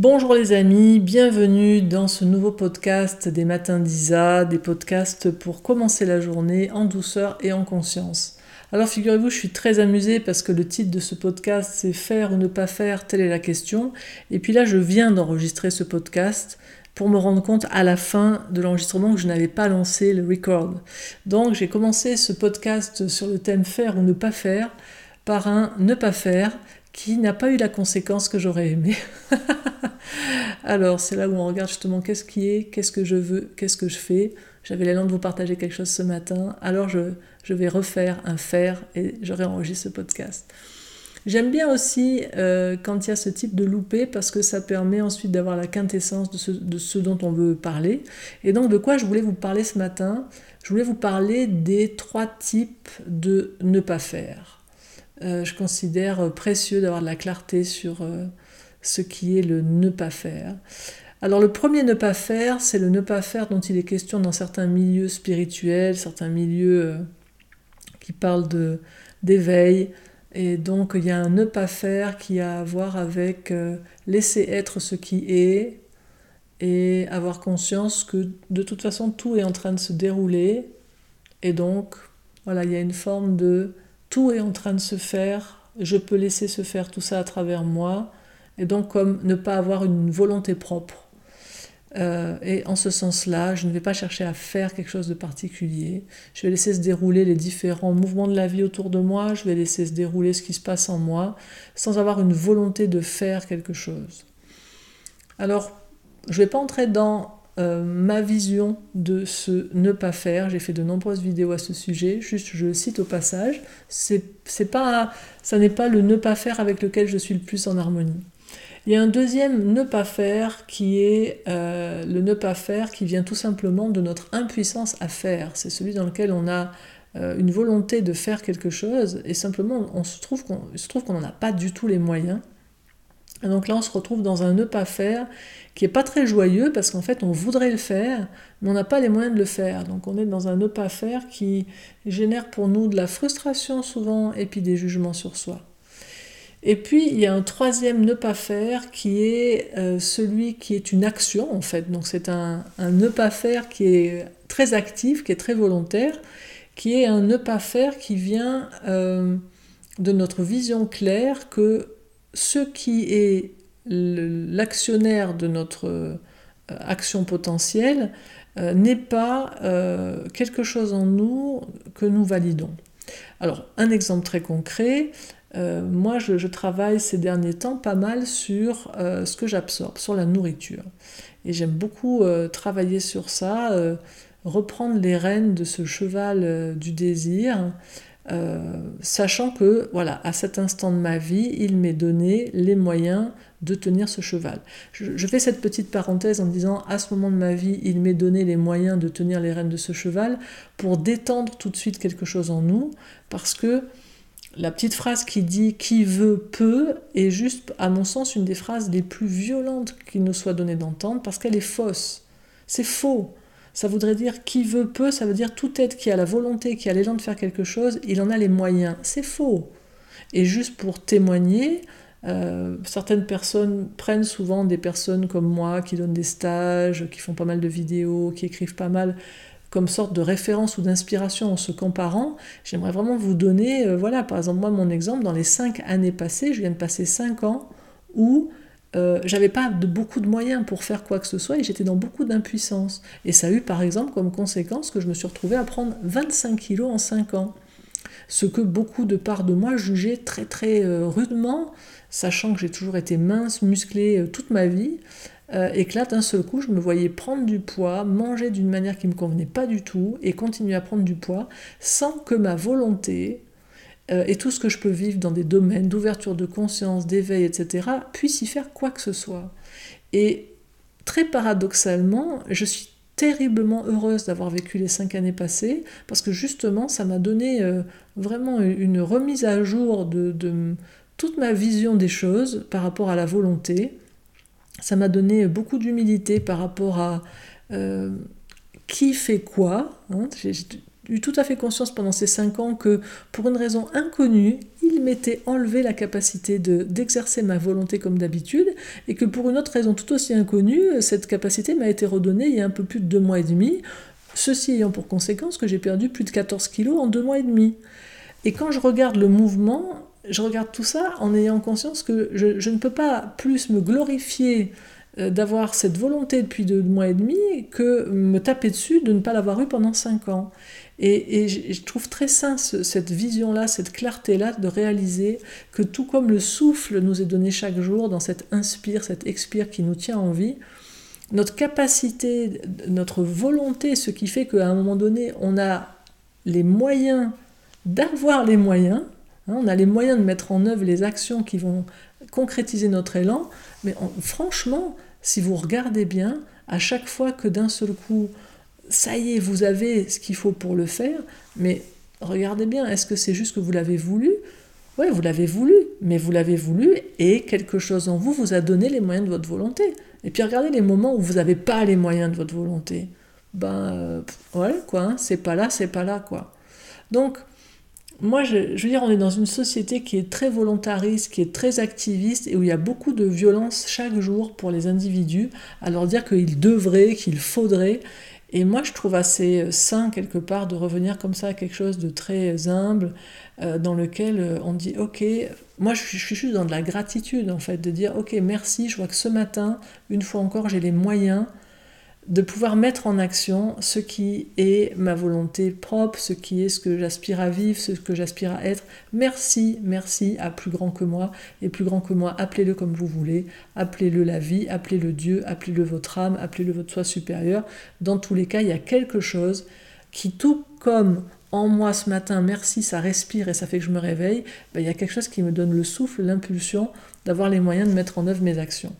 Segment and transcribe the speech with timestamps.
[0.00, 6.06] Bonjour les amis, bienvenue dans ce nouveau podcast des matins d'Isa, des podcasts pour commencer
[6.06, 8.36] la journée en douceur et en conscience.
[8.70, 12.32] Alors figurez-vous, je suis très amusée parce que le titre de ce podcast c'est faire
[12.32, 13.92] ou ne pas faire, telle est la question.
[14.30, 16.60] Et puis là, je viens d'enregistrer ce podcast
[16.94, 20.24] pour me rendre compte à la fin de l'enregistrement que je n'avais pas lancé le
[20.24, 20.74] record.
[21.26, 24.70] Donc j'ai commencé ce podcast sur le thème faire ou ne pas faire
[25.24, 26.56] par un ne pas faire
[26.98, 28.96] qui n'a pas eu la conséquence que j'aurais aimé.
[30.64, 33.76] Alors, c'est là où on regarde justement qu'est-ce qui est, qu'est-ce que je veux, qu'est-ce
[33.76, 34.34] que je fais.
[34.64, 37.12] J'avais l'élan de vous partager quelque chose ce matin, alors je,
[37.48, 40.52] vais refaire un faire et je réenregistre ce podcast.
[41.24, 44.60] J'aime bien aussi euh, quand il y a ce type de loupé parce que ça
[44.60, 48.02] permet ensuite d'avoir la quintessence de ce, de ce, dont on veut parler.
[48.42, 50.26] Et donc de quoi je voulais vous parler ce matin?
[50.64, 54.57] Je voulais vous parler des trois types de ne pas faire.
[55.22, 58.26] Euh, je considère précieux d'avoir de la clarté sur euh,
[58.82, 60.56] ce qui est le ne pas faire.
[61.20, 64.20] Alors le premier ne pas faire, c'est le ne pas faire dont il est question
[64.20, 66.98] dans certains milieux spirituels, certains milieux euh,
[68.00, 68.48] qui parlent
[69.24, 69.90] d'éveil.
[70.32, 73.52] Et donc il y a un ne pas faire qui a à voir avec
[74.06, 75.80] laisser être ce qui est
[76.60, 80.66] et avoir conscience que de toute façon tout est en train de se dérouler.
[81.42, 81.96] Et donc
[82.44, 83.74] voilà, il y a une forme de
[84.10, 87.24] tout est en train de se faire, je peux laisser se faire tout ça à
[87.24, 88.12] travers moi,
[88.56, 91.08] et donc comme ne pas avoir une volonté propre.
[91.96, 95.14] Euh, et en ce sens-là, je ne vais pas chercher à faire quelque chose de
[95.14, 96.04] particulier.
[96.34, 99.44] Je vais laisser se dérouler les différents mouvements de la vie autour de moi, je
[99.44, 101.36] vais laisser se dérouler ce qui se passe en moi,
[101.74, 104.26] sans avoir une volonté de faire quelque chose.
[105.38, 105.80] Alors,
[106.28, 110.48] je ne vais pas entrer dans euh, ma vision de ce ne pas faire.
[110.48, 112.20] J'ai fait de nombreuses vidéos à ce sujet.
[112.20, 113.60] Juste, je cite au passage.
[113.88, 114.22] C'est,
[114.70, 117.76] pas, ça n'est pas le ne pas faire avec lequel je suis le plus en
[117.76, 118.20] harmonie.
[118.86, 122.90] Il y a un deuxième ne pas faire qui est euh, le ne pas faire
[122.90, 125.50] qui vient tout simplement de notre impuissance à faire.
[125.54, 126.70] C'est celui dans lequel on a
[127.16, 131.32] euh, une volonté de faire quelque chose et simplement on se trouve qu'on n'en a
[131.32, 132.38] pas du tout les moyens.
[133.42, 135.26] Et donc là, on se retrouve dans un ne pas faire
[135.74, 138.26] qui est pas très joyeux parce qu'en fait, on voudrait le faire,
[138.60, 139.84] mais on n'a pas les moyens de le faire.
[139.84, 141.66] Donc on est dans un ne pas faire qui
[142.04, 145.60] génère pour nous de la frustration souvent et puis des jugements sur soi.
[146.64, 150.74] Et puis il y a un troisième ne pas faire qui est euh, celui qui
[150.74, 151.90] est une action en fait.
[151.90, 156.20] Donc c'est un, ne pas faire qui est très actif, qui est très volontaire,
[156.74, 159.36] qui est un ne pas faire qui vient euh,
[160.00, 161.97] de notre vision claire que
[162.38, 163.52] ce qui est
[163.86, 166.16] l'actionnaire de notre euh,
[166.68, 168.12] action potentielle
[168.58, 171.62] euh, n'est pas euh, quelque chose en nous
[171.94, 172.70] que nous validons.
[173.40, 175.10] Alors, un exemple très concret,
[175.54, 180.82] moi je, travaille ces derniers temps pas mal sur ce que j'absorbe, sur la nourriture.
[181.46, 182.22] Et j'aime beaucoup
[182.52, 183.70] travailler sur ça,
[184.44, 187.72] reprendre les rênes de ce cheval du désir
[188.30, 188.58] euh,
[189.00, 193.28] sachant que, voilà, à cet instant de ma vie, il m'est donné les moyens
[193.62, 194.60] de tenir ce cheval.
[194.92, 198.14] Je, fais cette petite parenthèse en disant, à ce moment de ma vie, il m'est
[198.14, 200.38] donné les moyens de tenir les rênes de ce cheval
[200.76, 202.90] pour détendre tout de suite quelque chose en nous,
[203.30, 203.84] parce que
[204.56, 208.54] la petite phrase qui dit qui veut peut est juste, à mon sens, une des
[208.54, 212.22] phrases les plus violentes qu'il nous soit donné d'entendre, parce qu'elle est fausse.
[212.66, 213.34] C'est faux.
[213.78, 216.74] Ça voudrait dire qui veut peut, ça veut dire tout être qui a la volonté,
[216.74, 218.96] qui a l'élan de faire quelque chose, il en a les moyens.
[219.02, 219.70] C'est faux.
[220.32, 221.82] Et juste pour témoigner,
[222.24, 227.34] euh, certaines personnes prennent souvent des personnes comme moi qui donnent des stages, qui font
[227.34, 229.14] pas mal de vidéos, qui écrivent pas mal
[229.70, 232.36] comme sorte de référence ou d'inspiration en se comparant.
[232.64, 236.10] J'aimerais vraiment vous donner, euh, voilà, par exemple, moi, mon exemple, dans les cinq années
[236.10, 237.68] passées, je viens de passer cinq ans
[238.12, 238.50] où
[238.96, 241.84] euh, j'avais pas de, beaucoup de moyens pour faire quoi que ce soit et j'étais
[241.84, 243.02] dans beaucoup d'impuissance.
[243.24, 245.96] Et ça a eu par exemple comme conséquence que je me suis retrouvée à prendre
[246.02, 247.54] 25 kilos en 5 ans.
[248.28, 251.72] Ce que beaucoup de parts de moi jugeaient très très euh, rudement,
[252.10, 254.98] sachant que j'ai toujours été mince, musclée euh, toute ma vie,
[255.72, 258.98] et que là d'un seul coup je me voyais prendre du poids, manger d'une manière
[258.98, 261.48] qui me convenait pas du tout et continuer à prendre du poids
[261.80, 263.42] sans que ma volonté,
[264.10, 267.44] euh, et tout ce que je peux vivre dans des domaines d'ouverture de conscience, d'éveil,
[267.44, 269.52] etc., puisse y faire quoi que ce soit.
[270.12, 270.54] Et
[271.04, 276.88] très paradoxalement, je suis terriblement heureuse d'avoir vécu les cinq années passées, parce que justement,
[276.88, 277.82] ça m'a donné euh,
[278.16, 280.34] vraiment une remise à jour de,
[281.16, 283.98] toute ma vision des choses par rapport à la volonté.
[284.80, 287.24] Ça m'a donné beaucoup d'humilité par rapport à
[287.72, 288.12] euh,
[288.86, 290.00] qui fait quoi.
[290.10, 290.28] Hein
[291.08, 293.00] eu tout à fait conscience pendant ces cinq ans que
[293.32, 298.68] pour une raison inconnue, il m'était enlevé la capacité d'exercer ma volonté comme d'habitude
[299.06, 302.54] et que pour une autre raison tout aussi inconnue, cette capacité m'a été redonnée il
[302.54, 303.82] y a un peu plus de deux mois et demi,
[304.34, 307.42] ceci ayant pour conséquence que j'ai perdu plus de 14 kilos en deux mois et
[307.42, 307.74] demi.
[308.44, 312.70] Et quand je regarde le mouvement, je regarde tout ça en ayant conscience que je,
[312.70, 314.72] ne peux pas plus me glorifier
[315.18, 317.36] d'avoir cette volonté depuis deux mois et demi
[317.70, 320.50] que me taper dessus de ne pas l'avoir eu pendant cinq ans.
[321.00, 325.38] Et, je trouve très sain cette vision-là, cette clarté-là de réaliser
[325.70, 329.70] que tout comme le souffle nous est donné chaque jour dans cette inspire, cette expire
[329.70, 330.56] qui nous tient en vie,
[331.30, 335.88] notre capacité, notre volonté, ce qui fait qu'à un moment donné, on a
[336.46, 337.30] les moyens
[337.86, 339.02] d'avoir les moyens,
[339.46, 341.84] hein, on a les moyens de mettre en œuvre les actions qui vont
[342.32, 343.48] concrétiser notre élan,
[343.84, 348.28] mais franchement, si vous regardez bien, à chaque fois que d'un seul coup,
[348.88, 351.20] ça y est, vous avez ce qu'il faut pour le faire,
[351.56, 351.82] mais
[352.20, 354.30] regardez bien, est-ce que c'est juste que vous l'avez voulu?
[354.98, 358.60] Oui, vous l'avez voulu, mais vous l'avez voulu et quelque chose en vous vous a
[358.60, 359.94] donné les moyens de votre volonté.
[360.24, 363.08] Et puis regardez les moments où vous n'avez pas les moyens de votre volonté.
[363.54, 364.24] Ben,
[364.56, 366.52] euh, quoi, hein, c'est pas là, c'est pas là, quoi.
[367.12, 367.38] Donc,
[368.20, 371.54] moi, je, veux dire, on est dans une société qui est très volontariste, qui est
[371.54, 375.50] très activiste et où il y a beaucoup de violence chaque jour pour les individus
[375.80, 378.00] à leur dire qu'ils devraient, qu'il faudrait.
[378.50, 381.98] Et moi, je trouve assez sain, quelque part, de revenir comme ça à quelque chose
[381.98, 383.12] de très humble,
[383.60, 385.22] euh, dans lequel euh, on dit, OK,
[385.78, 388.96] moi, je suis juste dans de la gratitude, en fait, de dire, OK, merci, je
[388.96, 389.78] vois que ce matin,
[390.10, 391.44] une fois encore, j'ai les moyens
[392.28, 396.78] de pouvoir mettre en action ce qui est ma volonté propre, ce qui est ce
[396.78, 398.84] que j'aspire à vivre, ce que j'aspire à être.
[399.14, 401.32] Merci, merci à plus grand que moi.
[401.62, 403.46] Et plus grand que moi, appelez-le comme vous voulez.
[403.76, 407.64] Appelez-le la vie, appelez-le Dieu, appelez-le votre âme, appelez-le votre soi supérieur.
[408.02, 409.66] Dans tous les cas, il y a quelque chose
[410.12, 413.90] qui, tout comme en moi ce matin, merci, ça respire et ça fait que je
[413.90, 414.44] me réveille,
[414.74, 416.90] ben, il y a quelque chose qui me donne le souffle, l'impulsion
[417.24, 418.94] d'avoir les moyens de mettre en œuvre mes actions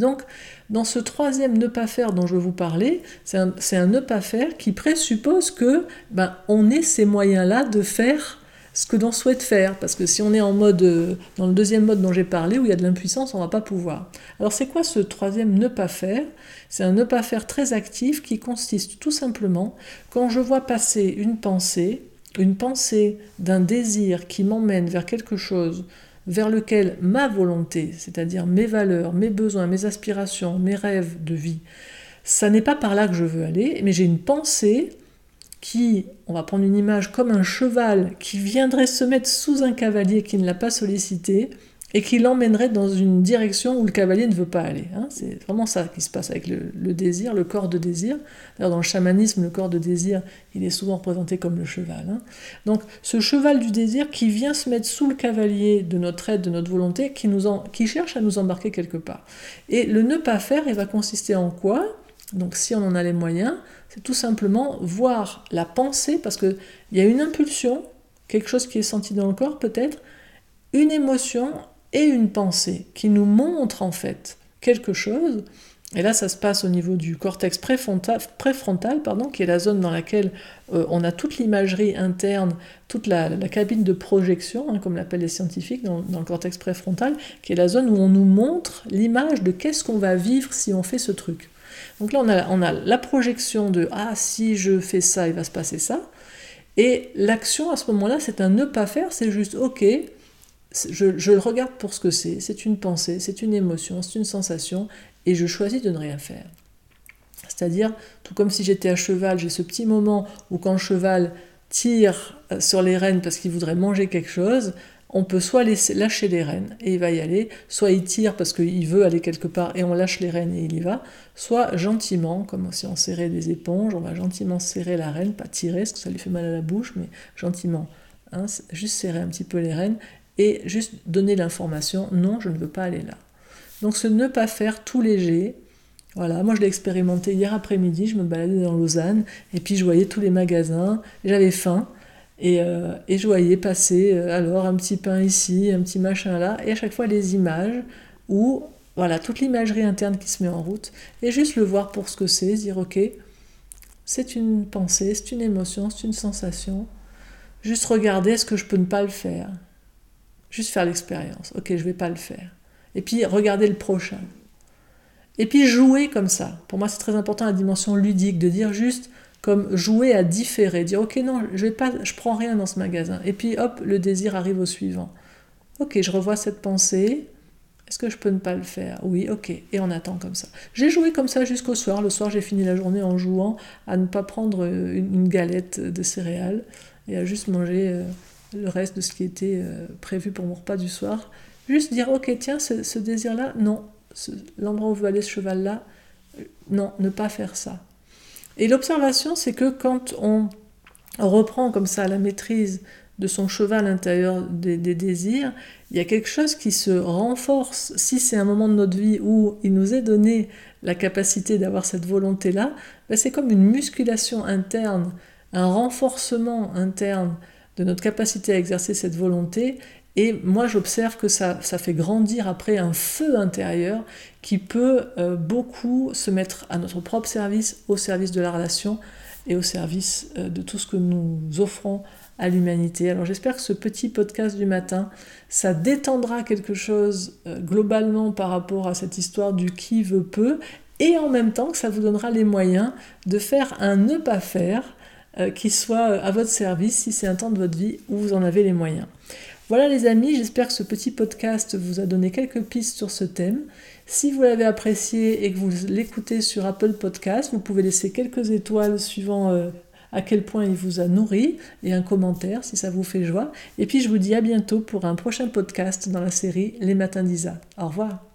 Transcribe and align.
donc, 0.00 0.22
dans 0.70 0.84
ce 0.84 0.98
troisième 0.98 1.56
ne 1.56 1.66
pas 1.66 1.86
faire 1.86 2.12
dont 2.12 2.26
je 2.26 2.36
vous 2.36 2.52
parlais, 2.52 3.02
c'est 3.24 3.38
un, 3.38 3.86
ne 3.86 4.00
pas 4.00 4.20
faire 4.20 4.56
qui 4.56 4.72
présuppose 4.72 5.50
que 5.50 5.86
ben, 6.10 6.36
on 6.48 6.70
ait 6.70 6.82
ces 6.82 7.04
moyens-là 7.04 7.64
de 7.64 7.82
faire 7.82 8.38
ce 8.74 8.84
que 8.86 8.96
l'on 8.96 9.10
souhaite 9.10 9.42
faire. 9.42 9.78
Parce 9.78 9.94
que 9.94 10.06
si 10.06 10.22
on 10.22 10.34
est 10.34 10.40
en 10.40 10.52
mode, 10.52 10.82
euh, 10.82 11.14
dans 11.38 11.46
le 11.46 11.54
deuxième 11.54 11.86
mode 11.86 12.02
dont 12.02 12.12
j'ai 12.12 12.24
parlé, 12.24 12.58
où 12.58 12.64
il 12.64 12.68
y 12.68 12.72
a 12.72 12.76
de 12.76 12.82
l'impuissance, 12.82 13.34
on 13.34 13.38
ne 13.38 13.44
va 13.44 13.48
pas 13.48 13.62
pouvoir. 13.62 14.10
Alors 14.38 14.52
c'est 14.52 14.66
quoi 14.66 14.84
ce 14.84 15.00
troisième 15.00 15.58
ne 15.58 15.68
pas 15.68 15.88
faire? 15.88 16.24
C'est 16.68 16.84
un 16.84 16.92
ne 16.92 17.04
pas 17.04 17.22
faire 17.22 17.46
très 17.46 17.72
actif 17.72 18.22
qui 18.22 18.38
consiste 18.38 19.00
tout 19.00 19.10
simplement, 19.10 19.76
quand 20.10 20.28
je 20.28 20.40
vois 20.40 20.66
passer 20.66 21.04
une 21.04 21.38
pensée, 21.38 22.02
une 22.38 22.56
pensée 22.56 23.18
d'un 23.38 23.60
désir 23.60 24.26
qui 24.26 24.44
m'emmène 24.44 24.88
vers 24.90 25.06
quelque 25.06 25.38
chose 25.38 25.86
vers 26.26 26.50
lequel 26.50 26.96
ma 27.00 27.28
volonté, 27.28 27.92
c'est-à-dire 27.96 28.46
mes 28.46 28.66
valeurs, 28.66 29.12
mes 29.12 29.30
besoins, 29.30 29.66
mes 29.66 29.84
aspirations, 29.84 30.58
mes 30.58 30.74
rêves 30.74 31.22
de 31.22 31.34
vie, 31.34 31.60
ça 32.24 32.50
n'est 32.50 32.62
pas 32.62 32.74
par 32.74 32.94
là 32.94 33.06
que 33.06 33.14
je 33.14 33.24
veux 33.24 33.44
aller, 33.44 33.80
mais 33.84 33.92
j'ai 33.92 34.04
une 34.04 34.18
pensée 34.18 34.90
qui, 35.60 36.06
on 36.26 36.34
va 36.34 36.42
prendre 36.42 36.64
une 36.64 36.76
image 36.76 37.12
comme 37.12 37.30
un 37.30 37.42
cheval 37.42 38.14
qui 38.18 38.38
viendrait 38.38 38.86
se 38.86 39.04
mettre 39.04 39.28
sous 39.28 39.62
un 39.62 39.72
cavalier 39.72 40.22
qui 40.22 40.36
ne 40.36 40.44
l'a 40.44 40.54
pas 40.54 40.70
sollicité, 40.70 41.50
et 41.94 42.02
qui 42.02 42.18
l'emmènerait 42.18 42.68
dans 42.68 42.88
une 42.88 43.22
direction 43.22 43.78
où 43.78 43.84
le 43.84 43.92
cavalier 43.92 44.26
ne 44.26 44.34
veut 44.34 44.46
pas 44.46 44.60
aller. 44.60 44.88
Hein. 44.94 45.06
C'est 45.08 45.42
vraiment 45.44 45.66
ça 45.66 45.84
qui 45.84 46.00
se 46.00 46.10
passe 46.10 46.30
avec 46.30 46.48
le, 46.48 46.92
désir, 46.92 47.32
le 47.32 47.44
corps 47.44 47.68
de 47.68 47.78
désir. 47.78 48.18
D'ailleurs, 48.58 48.70
dans 48.70 48.76
le 48.78 48.82
chamanisme, 48.82 49.44
le 49.44 49.50
corps 49.50 49.68
de 49.68 49.78
désir, 49.78 50.22
il 50.54 50.64
est 50.64 50.70
souvent 50.70 50.96
représenté 50.96 51.38
comme 51.38 51.56
le 51.56 51.64
cheval. 51.64 52.06
Hein. 52.10 52.20
Donc, 52.66 52.82
ce 53.02 53.20
cheval 53.20 53.60
du 53.60 53.70
désir 53.70 54.10
qui 54.10 54.28
vient 54.28 54.52
se 54.52 54.68
mettre 54.68 54.86
sous 54.86 55.08
le 55.08 55.14
cavalier 55.14 55.82
de 55.82 55.96
notre 55.96 56.28
aide, 56.28 56.42
de 56.42 56.50
notre 56.50 56.70
volonté, 56.70 57.12
qui, 57.12 57.28
nous 57.28 57.44
qui 57.72 57.86
cherche 57.86 58.16
à 58.16 58.20
nous 58.20 58.38
embarquer 58.38 58.72
quelque 58.72 58.96
part. 58.96 59.24
Et 59.68 59.86
le 59.86 60.02
ne 60.02 60.16
pas 60.16 60.40
faire, 60.40 60.64
il 60.66 60.74
va 60.74 60.86
consister 60.86 61.36
en 61.36 61.50
quoi? 61.50 61.86
Donc 62.32 62.56
si 62.56 62.74
on 62.74 62.84
en 62.84 62.96
a 62.96 63.04
les 63.04 63.12
moyens, 63.12 63.54
c'est 63.88 64.02
tout 64.02 64.14
simplement 64.14 64.76
voir 64.80 65.44
la 65.52 65.64
pensée, 65.64 66.18
parce 66.18 66.36
qu'il 66.36 66.56
y 66.90 67.00
a 67.00 67.04
une 67.04 67.20
impulsion, 67.20 67.84
quelque 68.26 68.48
chose 68.48 68.66
qui 68.66 68.78
est 68.78 68.82
senti 68.82 69.14
dans 69.14 69.28
le 69.28 69.34
corps 69.34 69.60
peut-être, 69.60 69.98
une 70.72 70.90
émotion 70.90 71.52
et 71.96 72.04
une 72.04 72.28
pensée 72.28 72.86
qui 72.92 73.08
nous 73.08 73.24
montre 73.24 73.80
en 73.80 73.90
fait 73.90 74.36
quelque 74.60 74.92
chose. 74.92 75.44
Et 75.94 76.02
là, 76.02 76.12
ça 76.12 76.28
se 76.28 76.36
passe 76.36 76.62
au 76.64 76.68
niveau 76.68 76.94
du 76.94 77.16
cortex 77.16 77.58
préfrontal, 77.58 79.02
pardon, 79.02 79.30
qui 79.30 79.42
est 79.42 79.46
la 79.46 79.58
zone 79.58 79.80
dans 79.80 79.90
laquelle 79.90 80.30
euh, 80.74 80.84
on 80.90 81.02
a 81.04 81.10
toute 81.12 81.38
l'imagerie 81.38 81.96
interne, 81.96 82.54
toute 82.86 83.06
la, 83.06 83.30
cabine 83.48 83.82
de 83.82 83.94
projection, 83.94 84.66
hein, 84.68 84.78
comme 84.78 84.96
l'appellent 84.96 85.20
les 85.20 85.28
scientifiques, 85.28 85.84
dans, 85.84 86.02
le 86.06 86.24
cortex 86.24 86.58
préfrontal, 86.58 87.14
qui 87.40 87.54
est 87.54 87.56
la 87.56 87.68
zone 87.68 87.88
où 87.88 87.96
on 87.96 88.08
nous 88.08 88.24
montre 88.26 88.84
l'image 88.90 89.42
de 89.42 89.50
qu'est-ce 89.50 89.82
qu'on 89.82 89.96
va 89.96 90.16
vivre 90.16 90.52
si 90.52 90.74
on 90.74 90.82
fait 90.82 90.98
ce 90.98 91.12
truc. 91.12 91.48
Donc 91.98 92.12
là, 92.12 92.20
on 92.22 92.28
a, 92.28 92.46
on 92.50 92.60
a 92.60 92.72
la 92.72 92.98
projection 92.98 93.70
de 93.70 93.88
Ah, 93.90 94.12
si 94.14 94.56
je 94.56 94.80
fais 94.80 95.00
ça, 95.00 95.28
il 95.28 95.34
va 95.34 95.44
se 95.44 95.50
passer 95.50 95.78
ça. 95.78 96.02
Et 96.76 97.10
l'action 97.14 97.70
à 97.70 97.76
ce 97.76 97.90
moment-là, 97.92 98.16
c'est 98.20 98.42
un 98.42 98.50
ne 98.50 98.66
pas 98.66 98.86
faire, 98.86 99.12
c'est 99.12 99.30
juste 99.30 99.54
Ok, 99.54 99.82
je, 100.90 101.30
le 101.32 101.38
regarde 101.38 101.72
pour 101.78 101.94
ce 101.94 102.00
que 102.00 102.10
c'est, 102.10 102.40
c'est 102.40 102.64
une 102.64 102.76
pensée, 102.76 103.20
c'est 103.20 103.42
une 103.42 103.54
émotion, 103.54 104.02
c'est 104.02 104.18
une 104.18 104.24
sensation, 104.24 104.88
et 105.24 105.34
je 105.34 105.46
choisis 105.46 105.82
de 105.82 105.90
ne 105.90 105.98
rien 105.98 106.18
faire. 106.18 106.46
C'est-à-dire, 107.48 107.92
tout 108.22 108.34
comme 108.34 108.50
si 108.50 108.64
j'étais 108.64 108.88
à 108.88 108.96
cheval, 108.96 109.38
j'ai 109.38 109.48
ce 109.48 109.62
petit 109.62 109.86
moment 109.86 110.26
où 110.50 110.58
quand 110.58 110.72
le 110.72 110.78
cheval 110.78 111.32
tire 111.68 112.38
euh, 112.52 112.60
sur 112.60 112.82
les 112.82 112.96
rênes 112.96 113.20
parce 113.20 113.36
qu'il 113.38 113.50
voudrait 113.50 113.74
manger 113.74 114.08
quelque 114.08 114.28
chose, 114.28 114.74
on 115.08 115.24
peut 115.24 115.40
soit 115.40 115.64
laisser, 115.64 115.94
lâcher 115.94 116.28
les 116.28 116.42
rênes 116.42 116.76
et 116.80 116.94
il 116.94 116.98
va 116.98 117.10
y 117.10 117.20
aller, 117.20 117.48
soit 117.68 117.92
il 117.92 118.04
tire 118.04 118.36
parce 118.36 118.52
qu'il 118.52 118.86
veut 118.86 119.04
aller 119.04 119.20
quelque 119.20 119.48
part 119.48 119.72
et 119.76 119.84
on 119.84 119.94
lâche 119.94 120.20
les 120.20 120.30
rênes 120.30 120.54
et 120.54 120.64
il 120.64 120.74
y 120.74 120.80
va, 120.80 121.02
soit 121.34 121.76
gentiment, 121.76 122.42
comme 122.42 122.72
si 122.72 122.86
on 122.86 122.96
serrait 122.96 123.28
des 123.28 123.50
éponges, 123.50 123.94
on 123.94 124.00
va 124.00 124.14
gentiment 124.14 124.58
serrer 124.58 124.96
la 124.96 125.10
rêne, 125.10 125.32
pas 125.32 125.46
tirer 125.46 125.80
parce 125.80 125.92
que 125.92 125.98
ça 125.98 126.10
lui 126.10 126.18
fait 126.18 126.30
mal 126.30 126.44
à 126.44 126.52
la 126.52 126.60
bouche, 126.60 126.92
mais 126.96 127.08
gentiment, 127.36 127.88
hein, 128.32 128.46
juste 128.72 128.96
serrer 128.96 129.20
un 129.20 129.28
petit 129.28 129.44
peu 129.44 129.58
les 129.58 129.72
rênes 129.72 129.96
et 130.38 130.62
juste 130.64 130.94
donner 131.06 131.36
l'information 131.36 132.08
non, 132.12 132.40
je 132.40 132.48
ne 132.48 132.58
veux 132.58 132.68
pas 132.68 132.84
aller 132.84 133.02
là. 133.02 133.16
Donc 133.82 133.96
ce 133.96 134.08
ne 134.08 134.26
pas 134.26 134.46
faire 134.46 134.84
tout 134.84 135.00
léger. 135.00 135.54
Voilà, 136.14 136.42
moi 136.42 136.54
je 136.54 136.60
l'ai 136.60 136.66
expérimenté 136.66 137.34
hier 137.34 137.52
après-midi, 137.52 138.06
je 138.06 138.16
me 138.16 138.22
baladais 138.22 138.62
dans 138.62 138.72
Lausanne 138.72 139.24
et 139.52 139.60
puis 139.60 139.76
je 139.76 139.84
voyais 139.84 140.06
tous 140.06 140.20
les 140.20 140.30
magasins, 140.30 141.02
j'avais 141.26 141.50
faim 141.50 141.88
et, 142.38 142.62
euh, 142.62 142.94
et, 143.06 143.18
je 143.18 143.26
voyais 143.26 143.58
passer 143.58 144.12
euh, 144.14 144.34
alors 144.34 144.64
un 144.64 144.74
petit 144.76 144.96
pain 144.96 145.20
ici, 145.20 145.70
un 145.70 145.80
petit 145.80 145.98
machin 145.98 146.38
là, 146.38 146.56
et 146.64 146.72
à 146.72 146.74
chaque 146.74 146.94
fois 146.94 147.06
les 147.06 147.34
images 147.34 147.82
où 148.30 148.64
voilà 148.94 149.18
toute 149.18 149.40
l'imagerie 149.40 149.82
interne 149.82 150.16
qui 150.16 150.28
se 150.30 150.42
met 150.42 150.48
en 150.48 150.62
route 150.62 150.90
et 151.22 151.30
juste 151.30 151.56
le 151.56 151.64
voir 151.64 151.92
pour 151.92 152.08
ce 152.08 152.16
que 152.16 152.26
c'est, 152.26 152.54
dire 152.54 152.78
ok, 152.78 152.98
c'est 154.06 154.36
une 154.36 154.64
pensée, 154.64 155.14
c'est 155.14 155.32
une 155.32 155.42
émotion, 155.42 155.90
c'est 155.90 156.06
une 156.06 156.14
sensation. 156.14 156.86
Juste 157.60 157.84
regarder 157.84 158.30
est-ce 158.30 158.46
que 158.46 158.56
je 158.56 158.64
peux 158.64 158.76
ne 158.76 158.84
pas 158.84 159.02
le 159.02 159.08
faire 159.08 159.50
Juste 160.50 160.70
faire 160.70 160.84
l'expérience. 160.84 161.52
Ok, 161.56 161.72
je 161.76 161.82
vais 161.82 161.92
pas 161.92 162.08
le 162.08 162.16
faire. 162.16 162.50
Et 162.94 163.02
puis 163.02 163.24
regarder 163.24 163.66
le 163.66 163.74
prochain. 163.74 164.20
Et 165.38 165.46
puis 165.46 165.66
jouer 165.66 166.08
comme 166.08 166.28
ça. 166.28 166.58
Pour 166.68 166.78
moi, 166.78 166.88
c'est 166.88 166.98
très 166.98 167.14
important 167.14 167.44
la 167.44 167.52
dimension 167.52 167.94
ludique, 167.94 168.38
de 168.38 168.48
dire 168.48 168.72
juste, 168.72 169.10
comme 169.42 169.76
jouer 169.76 170.14
à 170.14 170.24
différer, 170.24 170.84
dire 170.84 171.00
ok 171.00 171.16
non, 171.16 171.42
je 171.54 171.66
vais 171.66 171.72
pas, 171.72 171.92
je 172.02 172.14
prends 172.14 172.34
rien 172.34 172.56
dans 172.56 172.66
ce 172.66 172.78
magasin, 172.78 173.20
et 173.24 173.32
puis 173.32 173.56
hop, 173.58 173.80
le 173.84 173.98
désir 173.98 174.34
arrive 174.34 174.58
au 174.58 174.66
suivant. 174.66 175.12
Ok, 175.78 175.98
je 176.00 176.10
revois 176.10 176.36
cette 176.36 176.62
pensée. 176.62 177.28
Est-ce 177.86 177.98
que 177.98 178.10
je 178.10 178.16
peux 178.16 178.30
ne 178.30 178.38
pas 178.38 178.54
le 178.54 178.64
faire? 178.64 178.98
Oui, 179.04 179.28
ok. 179.30 179.50
Et 179.50 179.78
on 179.78 179.90
attend 179.92 180.16
comme 180.16 180.34
ça. 180.34 180.48
J'ai 180.74 180.90
joué 180.90 181.12
comme 181.12 181.28
ça 181.28 181.44
jusqu'au 181.44 181.76
soir. 181.76 182.02
Le 182.02 182.10
soir, 182.10 182.30
j'ai 182.30 182.40
fini 182.40 182.64
la 182.64 182.74
journée 182.74 183.02
en 183.02 183.16
jouant 183.16 183.56
à 183.86 183.96
ne 183.96 184.06
pas 184.06 184.24
prendre 184.24 184.64
une 184.64 185.28
galette 185.28 185.78
de 185.78 186.02
céréales 186.02 186.64
et 187.06 187.16
à 187.16 187.24
juste 187.24 187.46
manger 187.46 187.88
euh, 187.88 188.02
le 188.54 188.68
reste 188.68 188.96
de 188.96 189.00
ce 189.00 189.12
qui 189.12 189.24
était 189.24 189.60
euh, 189.62 189.86
prévu 190.00 190.30
pour 190.30 190.46
mon 190.46 190.54
repas 190.54 190.76
du 190.76 190.88
soir. 190.88 191.30
Juste 191.68 191.92
dire, 191.92 192.08
ok, 192.10 192.30
tiens, 192.38 192.58
ce, 192.58 192.98
désir-là, 192.98 193.52
non. 193.58 193.84
L'endroit 194.58 194.90
où 194.90 194.94
veut 194.94 195.06
aller 195.06 195.22
ce 195.22 195.30
cheval-là, 195.30 195.84
euh, 196.38 196.44
non, 196.70 196.92
ne 196.98 197.08
pas 197.08 197.28
faire 197.28 197.56
ça. 197.56 197.84
Et 198.56 198.68
l'observation, 198.68 199.36
c'est 199.36 199.52
que 199.52 199.70
quand 199.70 200.14
on 200.18 200.48
reprend 201.18 201.70
comme 201.72 201.86
ça 201.86 202.08
la 202.08 202.18
maîtrise 202.18 202.82
de 203.18 203.26
son 203.26 203.48
cheval 203.48 203.86
intérieur 203.86 204.42
des, 204.42 204.76
désirs, 204.76 205.52
il 205.90 205.96
y 205.96 206.00
a 206.00 206.04
quelque 206.04 206.28
chose 206.28 206.54
qui 206.54 206.70
se 206.70 206.90
renforce. 206.90 207.94
Si 207.96 208.20
c'est 208.20 208.36
un 208.36 208.44
moment 208.44 208.68
de 208.68 208.74
notre 208.74 208.96
vie 208.96 209.18
où 209.20 209.56
il 209.62 209.72
nous 209.72 209.94
est 209.94 210.02
donné 210.02 210.48
la 210.82 210.94
capacité 210.94 211.58
d'avoir 211.58 211.86
cette 211.86 212.04
volonté-là, 212.04 212.74
ben 213.08 213.16
c'est 213.16 213.30
comme 213.30 213.50
une 213.50 213.64
musculation 213.64 214.44
interne, 214.44 215.12
un 215.52 215.66
renforcement 215.66 216.74
interne 216.74 217.36
de 217.76 217.84
notre 217.84 218.02
capacité 218.02 218.52
à 218.52 218.58
exercer 218.58 218.94
cette 218.94 219.14
volonté. 219.14 219.78
Et 220.16 220.32
moi, 220.44 220.66
j'observe 220.66 221.16
que 221.16 221.28
ça, 221.28 221.58
fait 221.60 221.92
grandir 221.92 222.48
après 222.48 222.78
un 222.78 222.94
feu 222.94 223.38
intérieur 223.38 224.04
qui 224.40 224.58
peut 224.58 225.04
euh, 225.18 225.36
beaucoup 225.36 226.10
se 226.14 226.30
mettre 226.30 226.66
à 226.70 226.78
notre 226.78 227.00
propre 227.00 227.28
service, 227.28 227.84
au 227.88 227.96
service 227.96 228.32
de 228.32 228.40
la 228.40 228.50
relation 228.50 228.98
et 229.46 229.56
au 229.56 229.62
service 229.62 230.30
euh, 230.38 230.48
de 230.48 230.62
tout 230.62 230.78
ce 230.78 230.86
que 230.86 230.96
nous 230.96 231.40
offrons 231.58 232.02
à 232.38 232.48
l'humanité. 232.48 233.10
Alors 233.10 233.26
j'espère 233.26 233.56
que 233.56 233.62
ce 233.62 233.72
petit 233.72 234.08
podcast 234.08 234.56
du 234.56 234.66
matin, 234.66 235.10
ça 235.48 235.74
détendra 235.74 236.42
quelque 236.42 236.74
chose 236.74 237.38
euh, 237.46 237.60
globalement 237.60 238.32
par 238.32 238.50
rapport 238.50 238.88
à 238.88 238.94
cette 238.94 239.18
histoire 239.18 239.52
du 239.52 239.70
qui 239.70 240.02
veut 240.02 240.24
peu, 240.24 240.58
et 240.98 241.18
en 241.18 241.28
même 241.28 241.52
temps 241.52 241.70
que 241.70 241.76
ça 241.76 241.90
vous 241.90 242.00
donnera 242.00 242.30
les 242.30 242.44
moyens 242.44 242.92
de 243.26 243.38
faire 243.38 243.74
un 243.80 243.96
ne 243.96 244.16
pas 244.16 244.40
faire 244.40 244.95
euh, 245.38 245.50
qui 245.50 245.70
soit 245.70 246.10
euh, 246.10 246.20
à 246.22 246.30
votre 246.30 246.50
service 246.50 246.96
si 246.96 247.12
c'est 247.12 247.26
un 247.26 247.34
temps 247.34 247.50
de 247.50 247.58
votre 247.58 247.76
vie 247.76 247.98
où 248.08 248.16
vous 248.16 248.32
en 248.32 248.42
avez 248.42 248.62
les 248.62 248.72
moyens. 248.72 249.06
Voilà 249.68 249.88
les 249.88 250.06
amis, 250.06 250.36
j'espère 250.36 250.68
que 250.68 250.72
ce 250.72 250.82
petit 250.82 251.10
podcast 251.10 251.76
vous 251.76 251.98
a 251.98 252.06
donné 252.06 252.30
quelques 252.30 252.62
pistes 252.62 252.96
sur 252.96 253.10
ce 253.10 253.24
thème. 253.24 253.60
Si 254.06 254.30
vous 254.30 254.42
l'avez 254.42 254.64
apprécié 254.64 255.44
et 255.44 255.52
que 255.52 255.58
vous 255.58 255.70
l'écoutez 255.88 256.40
sur 256.40 256.64
Apple 256.64 256.92
Podcast, 256.92 257.50
vous 257.52 257.58
pouvez 257.58 257.82
laisser 257.82 258.12
quelques 258.12 258.52
étoiles 258.52 259.00
suivant 259.00 259.72
à 260.12 260.22
quel 260.22 260.44
point 260.44 260.64
il 260.64 260.74
vous 260.74 261.00
a 261.00 261.08
nourri 261.08 261.58
et 261.82 261.92
un 261.92 262.02
commentaire 262.02 262.64
si 262.64 262.76
ça 262.76 262.90
vous 262.90 263.02
fait 263.02 263.24
joie. 263.24 263.52
Et 263.78 263.86
puis 263.86 264.00
je 264.00 264.08
vous 264.08 264.18
dis 264.18 264.34
à 264.34 264.40
bientôt 264.40 264.80
pour 264.80 265.04
un 265.04 265.14
prochain 265.14 265.48
podcast 265.48 266.08
dans 266.08 266.20
la 266.20 266.30
série 266.30 266.74
Les 266.80 266.94
Matins 266.94 267.24
d'Isa. 267.24 267.60
Au 267.78 267.88
revoir. 267.88 268.25